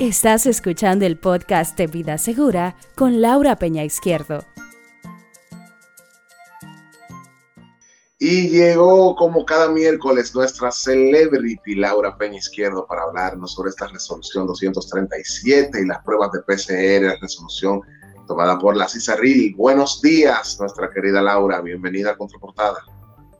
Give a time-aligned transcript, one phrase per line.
[0.00, 4.42] Estás escuchando el podcast de Vida Segura con Laura Peña Izquierdo.
[8.18, 14.46] Y llegó como cada miércoles nuestra celebrity Laura Peña Izquierdo para hablarnos sobre esta resolución
[14.46, 17.82] 237 y las pruebas de PCR, resolución
[18.26, 19.54] tomada por la CISARRIL.
[19.54, 22.78] Buenos días, nuestra querida Laura, bienvenida a Contraportada.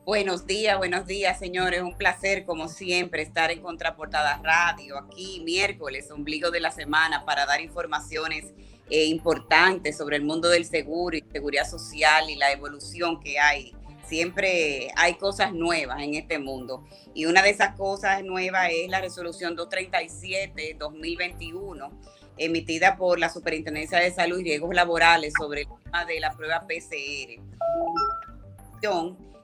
[0.03, 1.83] Buenos días, buenos días, señores.
[1.83, 7.45] Un placer, como siempre, estar en Contraportada Radio, aquí miércoles, ombligo de la semana, para
[7.45, 8.45] dar informaciones
[8.89, 13.75] eh, importantes sobre el mundo del seguro y seguridad social y la evolución que hay.
[14.07, 16.83] Siempre hay cosas nuevas en este mundo.
[17.13, 21.91] Y una de esas cosas nuevas es la resolución 237-2021,
[22.37, 26.61] emitida por la Superintendencia de Salud y Riesgos Laborales sobre el tema de la prueba
[26.61, 27.39] PCR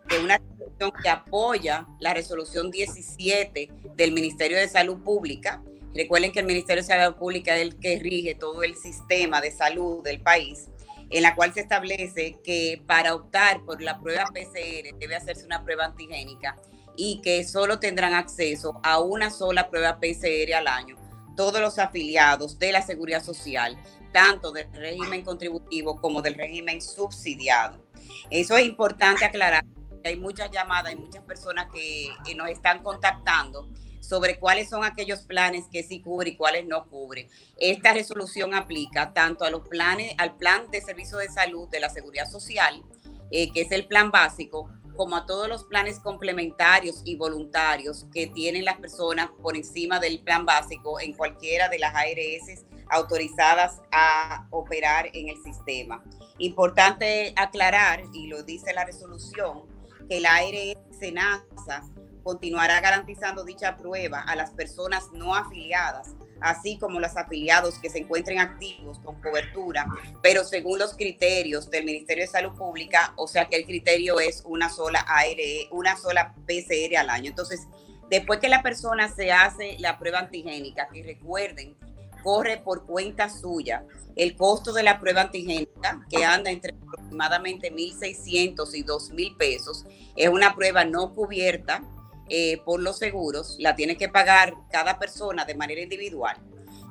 [0.09, 5.61] de una resolución que apoya la resolución 17 del Ministerio de Salud Pública.
[5.93, 9.51] Recuerden que el Ministerio de Salud Pública es el que rige todo el sistema de
[9.51, 10.67] salud del país,
[11.09, 15.63] en la cual se establece que para optar por la prueba PCR debe hacerse una
[15.63, 16.55] prueba antigénica
[16.95, 20.95] y que solo tendrán acceso a una sola prueba PCR al año
[21.35, 23.77] todos los afiliados de la seguridad social,
[24.11, 27.77] tanto del régimen contributivo como del régimen subsidiado.
[28.29, 29.63] Eso es importante aclarar
[30.07, 33.67] hay muchas llamadas, hay muchas personas que, nos están contactando
[33.99, 37.29] sobre cuáles son aquellos planes que sí cubre y cuáles no cubre.
[37.57, 41.89] Esta resolución aplica tanto a los planes, al plan de servicio de salud de la
[41.89, 42.83] seguridad social,
[43.31, 48.27] eh, que es el plan básico, como a todos los planes complementarios y voluntarios que
[48.27, 54.47] tienen las personas por encima del plan básico en cualquiera de las ARS autorizadas a
[54.49, 56.03] operar en el sistema.
[56.39, 59.63] Importante aclarar, y lo dice la resolución,
[60.07, 61.83] que la ARS SENASA
[62.23, 67.99] continuará garantizando dicha prueba a las personas no afiliadas, así como los afiliados que se
[67.99, 69.87] encuentren activos con cobertura,
[70.21, 74.43] pero según los criterios del Ministerio de Salud Pública, o sea que el criterio es
[74.45, 77.29] una sola ARE, una sola PCR al año.
[77.29, 77.61] Entonces,
[78.09, 81.77] después que la persona se hace la prueba antigénica, que recuerden,
[82.23, 83.85] corre por cuenta suya,
[84.15, 89.85] el costo de la prueba antigénica, que anda entre aproximadamente 1.600 y 2.000 pesos,
[90.15, 91.83] es una prueba no cubierta
[92.29, 96.37] eh, por los seguros, la tiene que pagar cada persona de manera individual.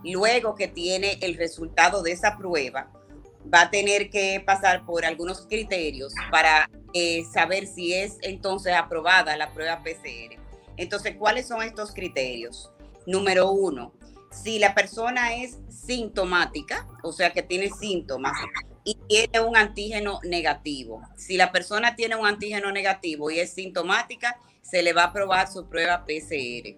[0.04, 2.90] Luego que tiene el resultado de esa prueba,
[3.52, 9.36] va a tener que pasar por algunos criterios para eh, saber si es entonces aprobada
[9.36, 10.40] la prueba PCR.
[10.76, 12.70] Entonces, ¿cuáles son estos criterios?
[13.06, 13.92] Número uno,
[14.30, 18.32] si la persona es sintomática, o sea que tiene síntomas
[18.84, 21.02] y tiene un antígeno negativo.
[21.16, 25.48] Si la persona tiene un antígeno negativo y es sintomática, se le va a aprobar
[25.50, 26.76] su prueba PCR.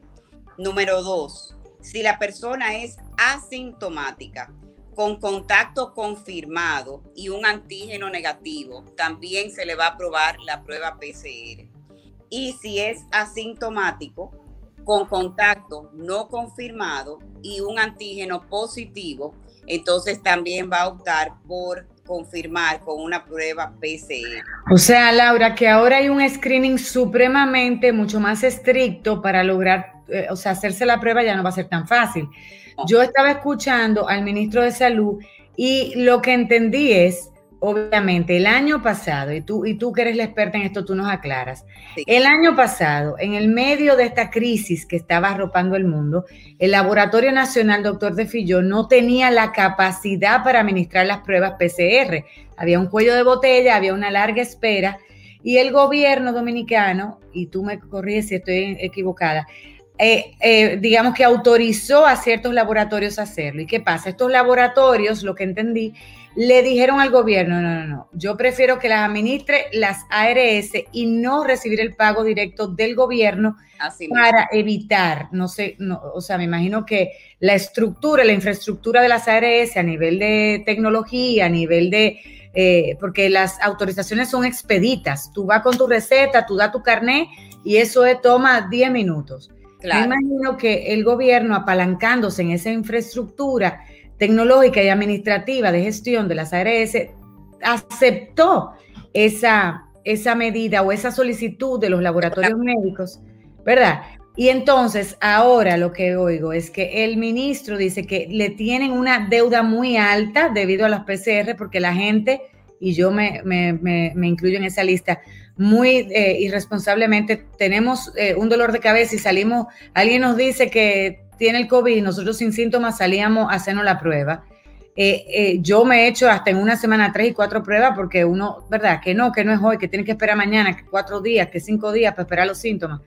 [0.56, 4.52] Número dos, si la persona es asintomática,
[4.94, 10.98] con contacto confirmado y un antígeno negativo, también se le va a aprobar la prueba
[10.98, 11.68] PCR.
[12.30, 14.37] Y si es asintomático,
[14.88, 19.34] con contacto no confirmado y un antígeno positivo,
[19.66, 24.42] entonces también va a optar por confirmar con una prueba PCR.
[24.72, 30.26] O sea, Laura, que ahora hay un screening supremamente mucho más estricto para lograr, eh,
[30.30, 32.26] o sea, hacerse la prueba ya no va a ser tan fácil.
[32.86, 35.22] Yo estaba escuchando al ministro de Salud
[35.54, 37.28] y lo que entendí es
[37.60, 40.94] Obviamente, el año pasado, y tú, y tú que eres la experta en esto, tú
[40.94, 41.66] nos aclaras.
[42.06, 46.24] El año pasado, en el medio de esta crisis que estaba arropando el mundo,
[46.60, 52.24] el Laboratorio Nacional Doctor de Fillón no tenía la capacidad para administrar las pruebas PCR.
[52.56, 54.98] Había un cuello de botella, había una larga espera,
[55.42, 59.48] y el gobierno dominicano, y tú me corriges si estoy equivocada,
[59.98, 63.62] eh, eh, digamos que autorizó a ciertos laboratorios a hacerlo.
[63.62, 64.10] ¿Y qué pasa?
[64.10, 65.94] Estos laboratorios, lo que entendí,
[66.38, 71.06] le dijeron al gobierno, no, no, no, yo prefiero que las administre las ARS y
[71.06, 73.56] no recibir el pago directo del gobierno
[74.08, 77.10] para evitar, no sé, no, o sea, me imagino que
[77.40, 82.20] la estructura, la infraestructura de las ARS a nivel de tecnología, a nivel de,
[82.54, 87.26] eh, porque las autorizaciones son expeditas, tú vas con tu receta, tú das tu carnet
[87.64, 89.50] y eso toma 10 minutos.
[89.82, 93.84] Me imagino que el gobierno apalancándose en esa infraestructura,
[94.18, 96.96] tecnológica y administrativa de gestión de las ARS
[97.62, 98.72] aceptó
[99.12, 103.20] esa, esa medida o esa solicitud de los laboratorios médicos,
[103.64, 104.02] ¿verdad?
[104.36, 109.26] Y entonces ahora lo que oigo es que el ministro dice que le tienen una
[109.28, 112.42] deuda muy alta debido a las PCR porque la gente,
[112.78, 113.42] y yo me,
[114.22, 115.20] incluyo en esa lista,
[115.56, 121.27] muy eh, irresponsablemente tenemos eh, un dolor de cabeza y salimos, alguien nos dice que
[121.38, 124.44] tiene el COVID, nosotros sin síntomas salíamos a hacernos la prueba.
[125.00, 128.24] Eh, eh, yo me he hecho hasta en una semana tres y cuatro pruebas porque
[128.24, 129.00] uno, ¿verdad?
[129.00, 131.60] Que no, que no es hoy, que tiene que esperar mañana, que cuatro días, que
[131.60, 133.00] cinco días para esperar los síntomas.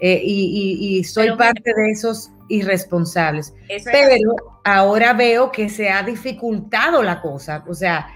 [0.00, 3.54] Eh, y, soy parte de esos irresponsables.
[3.84, 4.34] Pero
[4.64, 7.64] ahora veo que se ha dificultado la cosa.
[7.68, 8.08] O sea,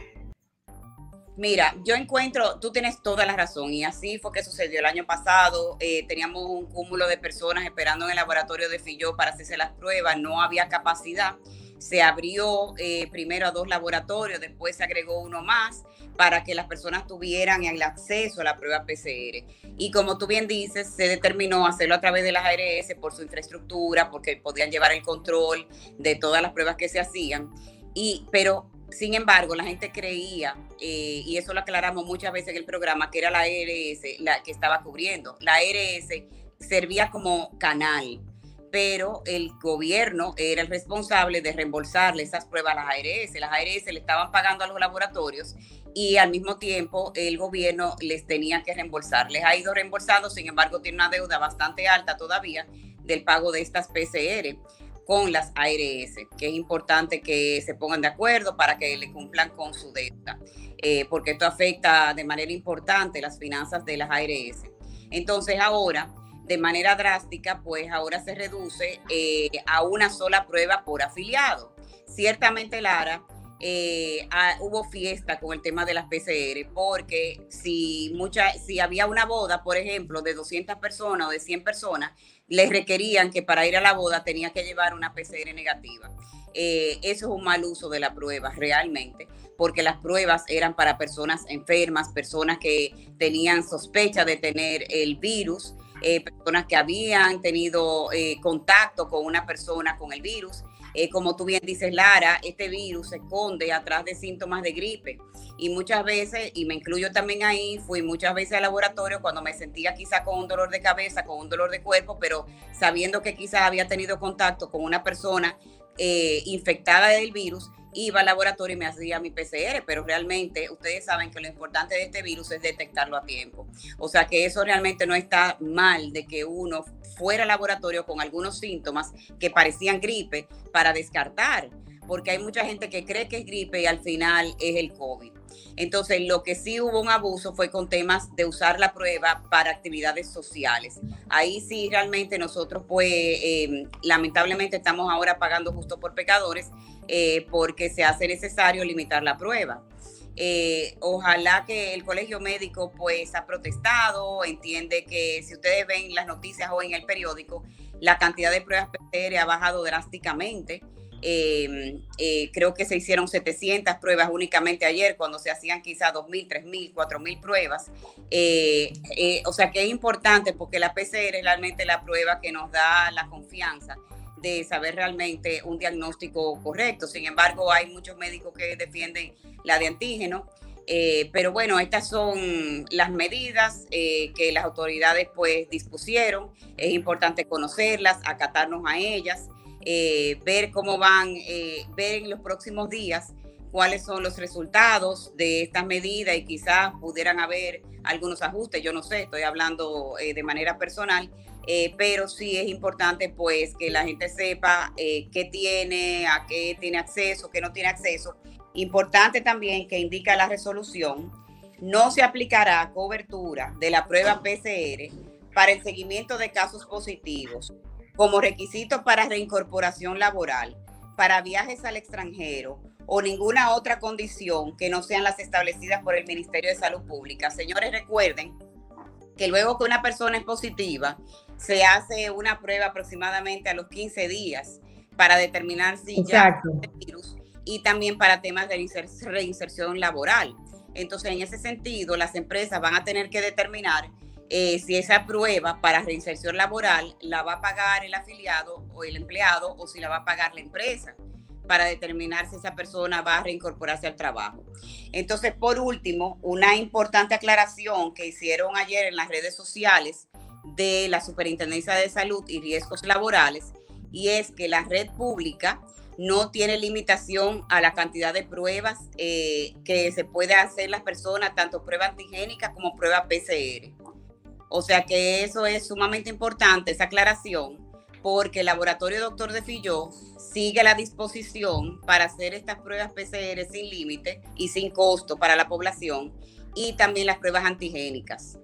[1.40, 5.06] Mira, yo encuentro, tú tienes toda la razón y así fue que sucedió el año
[5.06, 5.78] pasado.
[6.06, 10.18] teníamos un cúmulo de personas esperando en el laboratorio de Filló para hacerse las pruebas,
[10.18, 11.36] no había capacidad
[11.80, 15.82] se abrió eh, primero a dos laboratorios, después se agregó uno más
[16.14, 19.46] para que las personas tuvieran el acceso a la prueba PCR.
[19.78, 23.22] Y como tú bien dices, se determinó hacerlo a través de las ARS por su
[23.22, 25.66] infraestructura, porque podían llevar el control
[25.98, 27.50] de todas las pruebas que se hacían.
[27.94, 32.56] Y, pero, sin embargo, la gente creía, eh, y eso lo aclaramos muchas veces en
[32.56, 35.36] el programa, que era la ARS la que estaba cubriendo.
[35.40, 36.08] La ARS
[36.58, 38.20] servía como canal
[38.70, 43.34] pero el gobierno era el responsable de reembolsarle esas pruebas a las ARS.
[43.40, 45.56] Las ARS le estaban pagando a los laboratorios
[45.94, 49.30] y al mismo tiempo el gobierno les tenía que reembolsar.
[49.30, 52.66] Les ha ido reembolsando, sin embargo, tiene una deuda bastante alta todavía
[53.02, 54.56] del pago de estas PCR
[55.10, 59.50] con las ARS, que es importante que se pongan de acuerdo para que le cumplan
[59.56, 60.38] con su deuda,
[60.76, 64.62] eh, porque esto afecta de manera importante las finanzas de las ARS.
[65.10, 66.14] Entonces ahora
[66.44, 71.74] de manera drástica, pues ahora se reduce eh, a una sola prueba por afiliado.
[72.06, 73.24] Ciertamente, Lara,
[73.60, 74.28] eh,
[74.60, 79.62] hubo fiesta con el tema de las PCR, porque si, mucha, si había una boda,
[79.62, 82.12] por ejemplo, de 200 personas o de 100 personas,
[82.48, 86.10] les requerían que para ir a la boda tenía que llevar una PCR negativa.
[86.54, 90.98] Eh, eso es un mal uso de la prueba, realmente, porque las pruebas eran para
[90.98, 98.10] personas enfermas, personas que tenían sospecha de tener el virus eh, personas que habían tenido
[98.12, 100.64] eh, contacto con una persona con el virus.
[100.94, 105.18] Eh, como tú bien dices, Lara, este virus se esconde atrás de síntomas de gripe.
[105.56, 109.52] Y muchas veces, y me incluyo también ahí, fui muchas veces al laboratorio cuando me
[109.52, 113.34] sentía quizá con un dolor de cabeza, con un dolor de cuerpo, pero sabiendo que
[113.34, 115.58] quizás había tenido contacto con una persona
[116.46, 121.30] infectada del virus iba al laboratorio y me hacía mi PCR, pero realmente ustedes saben
[121.30, 123.66] que lo importante de este virus es detectarlo a tiempo.
[123.98, 126.84] O sea que eso realmente no está mal de que uno
[127.16, 131.70] fuera al laboratorio con algunos síntomas que parecían gripe para descartar,
[132.06, 135.39] porque hay mucha gente que cree que es gripe y al final es el COVID.
[135.80, 139.70] Entonces, lo que sí hubo un abuso fue con temas de usar la prueba para
[139.70, 141.00] actividades sociales.
[141.30, 146.70] Ahí sí realmente nosotros, pues, em, lamentablemente estamos ahora pagando justo por pecadores
[147.08, 149.82] eh, porque se hace necesario limitar la prueba.
[150.36, 156.26] Eh, ojalá que el colegio médico pues ha protestado, entiende que si ustedes ven las
[156.26, 157.64] noticias o en el periódico,
[158.00, 160.82] la cantidad de pruebas PCR ha bajado drásticamente.
[161.22, 166.48] Em, eh, creo que se hicieron 700 pruebas únicamente ayer, cuando se hacían quizá 2.000,
[166.48, 167.90] 3.000, 4.000 pruebas.
[169.44, 173.10] o sea que es importante porque la PCR es realmente la prueba que nos da
[173.10, 173.96] la confianza
[174.40, 177.06] de saber realmente un diagnóstico correcto.
[177.06, 179.34] Sin embargo, hay muchos médicos que defienden
[179.64, 180.46] la de antígeno.
[180.86, 186.50] Eh, pero bueno, estas son las medidas eh, que las autoridades pues dispusieron.
[186.76, 189.48] Es importante conocerlas, acatarnos a ellas,
[189.84, 191.34] eh, ver cómo van,
[191.96, 193.32] ver en los próximos días
[193.72, 198.82] cuáles son los resultados de estas medidas y quizás pudieran haber algunos ajustes.
[198.82, 201.30] Yo no sé, estoy hablando de manera personal,
[201.66, 206.76] eh, pero sí es importante pues que la gente sepa eh, qué tiene, a qué
[206.80, 208.36] tiene acceso, qué no tiene acceso.
[208.74, 211.30] Importante también que indica la resolución,
[211.80, 215.12] no se aplicará cobertura de la prueba PCR
[215.54, 217.72] para el seguimiento de casos positivos
[218.20, 220.76] como requisito para reincorporación laboral,
[221.16, 226.26] para viajes al extranjero o ninguna otra condición que no sean las establecidas por el
[226.26, 227.50] Ministerio de Salud Pública.
[227.50, 228.58] Señores, recuerden
[229.38, 231.16] que luego que una persona es positiva,
[231.56, 234.80] se hace una prueba aproximadamente a los 15 días
[235.16, 238.86] para determinar si ya el virus y también para temas de
[239.22, 240.54] reinserción laboral.
[240.92, 244.10] Entonces, en ese sentido, las empresas van a tener que determinar
[244.50, 249.16] eh, si esa prueba para reinserción laboral la va a pagar el afiliado o el
[249.16, 251.14] empleado o si la va a pagar la empresa
[251.68, 254.64] para determinar si esa persona va a reincorporarse al trabajo.
[255.12, 260.26] Entonces, por último, una importante aclaración que hicieron ayer en las redes sociales
[260.64, 263.72] de la Superintendencia de Salud y Riesgos Laborales,
[264.10, 265.80] y es que la red pública
[266.18, 271.54] no tiene limitación a la cantidad de pruebas eh, que se puede hacer las personas,
[271.54, 273.94] tanto prueba antigénica como prueba PCR.
[274.72, 277.90] O sea que eso es sumamente importante, esa aclaración,
[278.22, 283.90] porque el laboratorio Doctor de Filló sigue la disposición para hacer estas pruebas PCR sin
[283.90, 286.32] límite y sin costo para la población
[286.76, 288.58] y también las pruebas antigénicas.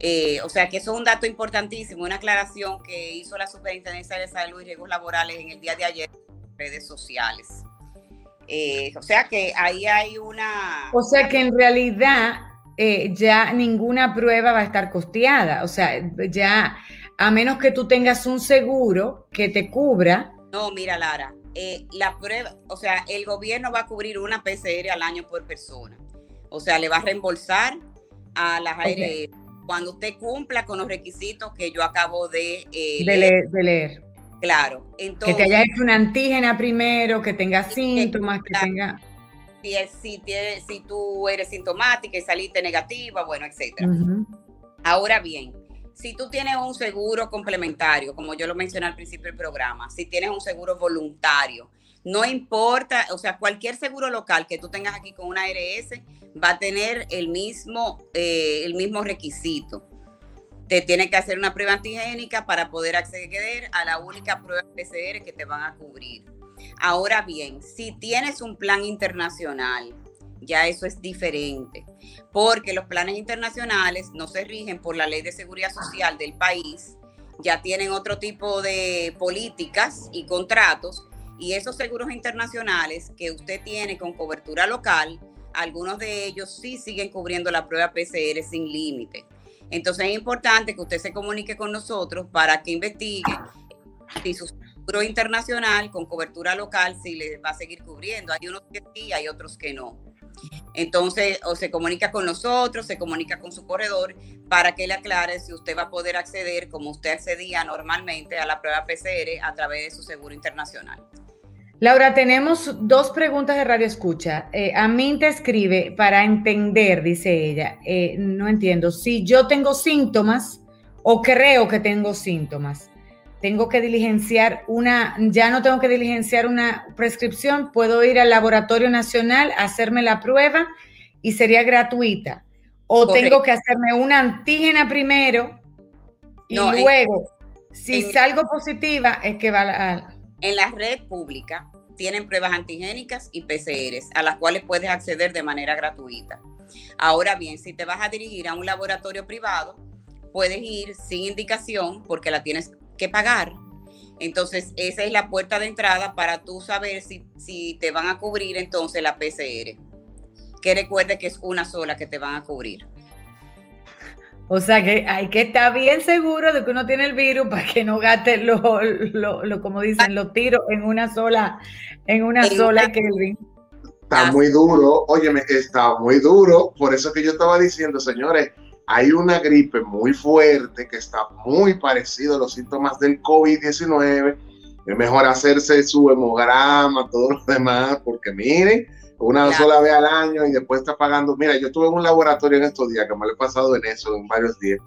[0.00, 4.18] Eh, o sea que eso es un dato importantísimo, una aclaración que hizo la Superintendencia
[4.18, 7.46] de Salud y Riesgos Laborales en el día de ayer en redes sociales.
[8.48, 10.90] Eh, o sea que ahí hay una...
[10.92, 15.64] O sea que en realidad eh, ya ninguna prueba va a estar costeada.
[15.64, 16.00] O sea,
[16.30, 16.76] ya
[17.18, 20.32] a menos que tú tengas un seguro que te cubra.
[20.52, 21.34] No, mira, Lara,
[21.92, 25.98] la prueba, o sea, el gobierno va a cubrir una PCR al año por persona.
[26.48, 27.78] O sea, le va a reembolsar
[28.34, 29.30] a las ARS
[29.66, 34.02] cuando usted cumpla con los requisitos que yo acabo de, eh, leer,
[34.40, 34.84] Claro.
[34.98, 39.00] Entonces, que te haya hecho una antígena primero, que tenga síntomas, que, tenga...
[39.62, 40.22] Si, si,
[40.66, 43.88] si tú eres sintomática y saliste negativa, bueno, etcétera.
[44.84, 45.54] Ahora bien,
[45.94, 50.06] si tú tienes un seguro complementario, como yo lo mencioné al principio del programa, si
[50.06, 51.70] tienes un seguro voluntario,
[52.04, 56.00] no importa, o sea, cualquier seguro local que tú tengas aquí con una ARS
[56.42, 59.88] va a tener el mismo, eh, el mismo requisito.
[60.68, 65.22] Te tiene que hacer una prueba antigénica para poder acceder a la única prueba PCR
[65.22, 66.24] que te van a cubrir.
[66.80, 69.94] Ahora bien, si tienes un plan internacional,
[70.40, 71.84] ya eso es diferente,
[72.32, 76.96] porque los planes internacionales no se rigen por la ley de seguridad social del país,
[77.38, 81.04] ya tienen otro tipo de políticas y contratos
[81.38, 85.18] y esos seguros internacionales que usted tiene con cobertura local,
[85.54, 89.24] algunos de ellos sí siguen cubriendo la prueba PCR sin límite.
[89.70, 93.32] Entonces es importante que usted se comunique con nosotros para que investigue
[94.22, 94.46] si su
[94.86, 98.32] seguro internacional con cobertura local si le va a seguir cubriendo.
[98.32, 99.98] Hay unos que sí, hay otros que no.
[100.74, 104.14] Entonces, o se comunica con nosotros, se comunica con su corredor
[104.48, 108.46] para que le aclare si usted va a poder acceder, como usted accedía normalmente, a
[108.46, 111.00] la prueba PCR a través de su seguro internacional.
[111.80, 114.48] Laura, tenemos dos preguntas de Radio Escucha.
[114.52, 119.74] Eh, a mí te escribe para entender, dice ella, eh, no entiendo, si yo tengo
[119.74, 120.60] síntomas
[121.02, 122.91] o creo que tengo síntomas,
[123.42, 128.88] tengo que diligenciar una, ya no tengo que diligenciar una prescripción, puedo ir al Laboratorio
[128.88, 130.68] Nacional a hacerme la prueba
[131.20, 132.44] y sería gratuita.
[132.86, 135.58] O tengo que hacerme una antígena primero
[136.48, 137.30] y luego,
[137.72, 143.42] si salgo positiva, es que va a en la red pública tienen pruebas antigénicas y
[143.42, 146.40] PCRs a las cuales puedes acceder de manera gratuita.
[146.98, 149.76] Ahora bien, si te vas a dirigir a un laboratorio privado,
[150.32, 152.72] puedes ir sin indicación porque la tienes
[153.02, 153.52] que pagar.
[154.20, 158.18] Entonces, esa es la puerta de entrada para tú saber si, si te van a
[158.20, 159.76] cubrir entonces la PCR.
[160.60, 162.86] Que recuerde que es una sola que te van a cubrir.
[164.46, 167.66] O sea que hay que estar bien seguro de que uno tiene el virus para
[167.66, 171.58] que no gaste lo, lo, como dicen, los tiros en una sola,
[172.06, 173.36] en una sola Kelvin.
[174.02, 176.72] Está muy duro, óyeme, está muy duro.
[176.78, 178.52] Por eso que yo estaba diciendo, señores,
[178.86, 184.36] hay una gripe muy fuerte que está muy parecido a los síntomas del COVID-19.
[184.86, 188.86] Es mejor hacerse su hemograma, todo lo demás, porque miren,
[189.18, 191.36] una sola vez al año y después está pagando.
[191.36, 193.84] Mira, yo estuve en un laboratorio en estos días, que me lo he pasado en
[193.84, 194.80] eso en varios días,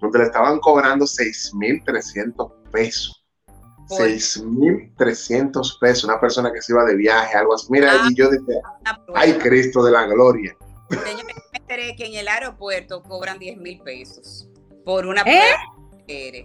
[0.00, 3.16] donde le estaban cobrando 6.300 pesos.
[3.88, 7.66] 6.300 pesos, una persona que se iba de viaje, algo así.
[7.70, 8.60] Mira, ah, y yo decía,
[9.14, 10.56] ay Cristo de la gloria.
[10.90, 14.48] Yo me enteré que en el aeropuerto cobran 10 mil pesos
[14.84, 15.42] por una ¿Eh?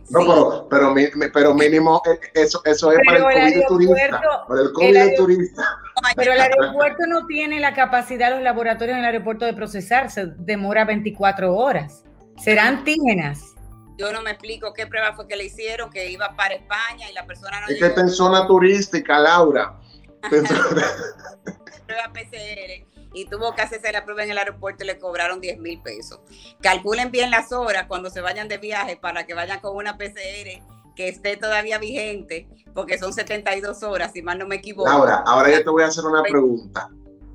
[0.09, 0.93] No, pero,
[1.33, 4.21] pero, mínimo eh, eso, eso es para el COVID turista.
[4.47, 5.79] Para el COVID turista.
[6.15, 10.85] Pero el aeropuerto no tiene la capacidad, los laboratorios en el aeropuerto de procesarse, demora
[10.85, 12.03] 24 horas.
[12.37, 13.55] Serán antígenas.
[13.97, 17.13] Yo no me explico qué prueba fue que le hicieron, que iba para España y
[17.13, 17.67] la persona no.
[17.67, 19.79] Es que está en zona turística, Laura.
[20.21, 22.84] prueba PCR
[23.15, 26.19] y tuvo que hacerse la prueba en el aeropuerto y le cobraron 10 mil pesos.
[26.61, 30.61] Calculen bien las horas cuando se vayan de viaje para que vayan con una PCR
[30.95, 34.89] que esté todavía vigente, porque son 72 horas, si mal no me equivoco.
[34.89, 36.89] Laura, ahora yo te voy a hacer una pregunta.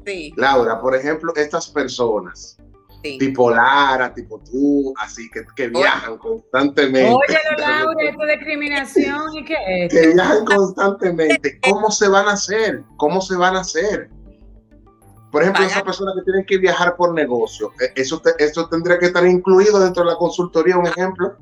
[0.05, 0.33] Sí.
[0.37, 2.59] Laura, por ejemplo, estas personas,
[3.03, 7.11] tipo Lara, tipo tú, así que, que viajan constantemente.
[7.11, 9.93] Oye, Laura, esto de discriminación y qué es.
[9.93, 11.59] Que viajan constantemente.
[11.61, 12.83] ¿Cómo se van a hacer?
[12.97, 14.11] ¿Cómo se van a hacer?
[15.31, 19.07] Por ejemplo, esas personas que tienen que viajar por negocio, ¿e-, ¿eso, ¿eso tendría que
[19.07, 21.37] estar incluido dentro de la consultoría, un ejemplo?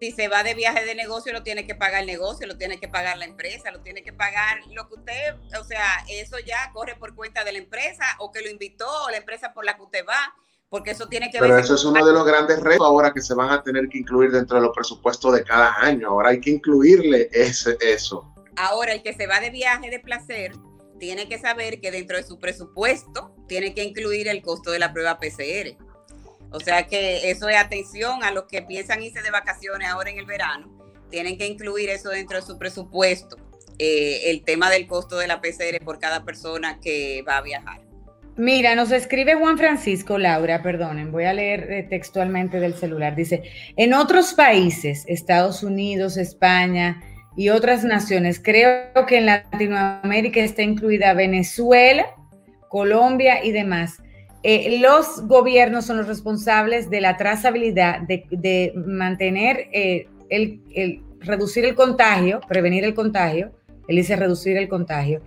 [0.00, 2.80] Si se va de viaje de negocio, lo tiene que pagar el negocio, lo tiene
[2.80, 6.70] que pagar la empresa, lo tiene que pagar lo que usted, o sea, eso ya
[6.72, 9.76] corre por cuenta de la empresa o que lo invitó o la empresa por la
[9.76, 10.34] que usted va,
[10.68, 11.50] porque eso tiene que ver...
[11.50, 13.98] Pero eso es uno de los grandes retos ahora que se van a tener que
[13.98, 16.08] incluir dentro de los presupuestos de cada año.
[16.08, 18.32] Ahora hay que incluirle ese, eso.
[18.56, 20.52] Ahora, el que se va de viaje de placer
[21.02, 24.92] tiene que saber que dentro de su presupuesto tiene que incluir el costo de la
[24.92, 25.76] prueba PCR.
[26.52, 30.18] O sea que eso es atención a los que piensan irse de vacaciones ahora en
[30.18, 30.70] el verano.
[31.10, 33.36] Tienen que incluir eso dentro de su presupuesto,
[33.80, 37.80] eh, el tema del costo de la PCR por cada persona que va a viajar.
[38.36, 43.16] Mira, nos escribe Juan Francisco Laura, perdonen, voy a leer eh, textualmente del celular.
[43.16, 43.42] Dice,
[43.76, 47.02] en otros países, Estados Unidos, España
[47.36, 52.06] y otras naciones, creo que en Latinoamérica está incluida Venezuela,
[52.68, 53.98] Colombia y demás.
[54.42, 60.60] Eh, los gobiernos son los responsables de la trazabilidad, de, mantener eh, el,
[61.20, 63.52] reducir el contagio, prevenir el contagio,
[63.88, 65.22] él dice reducir el contagio,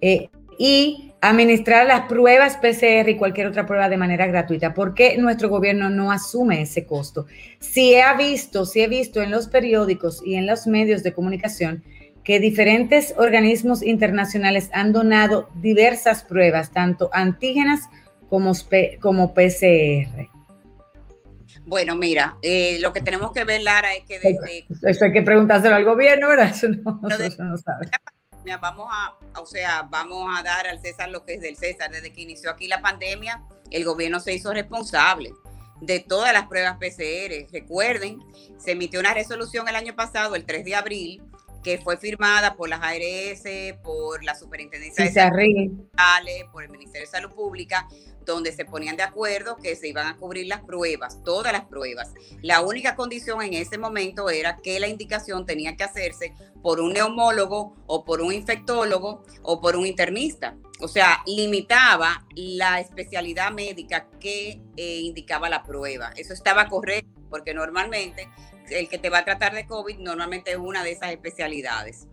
[0.00, 4.74] eh, y administrar las pruebas PCR y cualquier otra prueba de manera gratuita.
[4.74, 7.26] ¿Por qué nuestro gobierno no asume ese costo?
[7.60, 11.82] Si ha visto, si he visto en los periódicos y en los medios de comunicación
[12.24, 17.82] que diferentes organismos internacionales han donado diversas pruebas, tanto antígenas
[18.28, 18.52] como,
[19.00, 20.28] como PCR?
[21.66, 24.66] Bueno, mira, eh, lo que tenemos que ver, Lara, es que desde...
[24.82, 26.50] Eso hay que preguntárselo al gobierno, ¿verdad?
[26.54, 27.88] Eso no, sabe.
[28.60, 31.90] Vamos a, o sea, vamos a dar al César lo que es del César.
[31.90, 35.32] Desde que inició aquí la pandemia, el gobierno se hizo responsable
[35.80, 37.50] de todas las pruebas PCR.
[37.52, 38.20] Recuerden,
[38.58, 41.22] se emitió una resolución el año pasado, el 3 de abril,
[41.64, 43.42] que fue firmada por las ARS,
[43.82, 45.86] por la Superintendencia de Salud,
[46.52, 47.88] por el Ministerio de Salud Pública,
[48.24, 52.12] donde se ponían de acuerdo que se iban a cubrir las pruebas, todas las pruebas.
[52.42, 56.92] La única condición en ese momento era que la indicación tenía que hacerse por un
[56.92, 60.56] neumólogo o por un infectólogo o por un internista.
[60.80, 66.12] O sea, limitaba la especialidad médica que eh, indicaba la prueba.
[66.16, 68.28] Eso estaba correcto porque normalmente
[68.70, 72.06] el que te va a tratar de COVID normalmente es una de esas especialidades.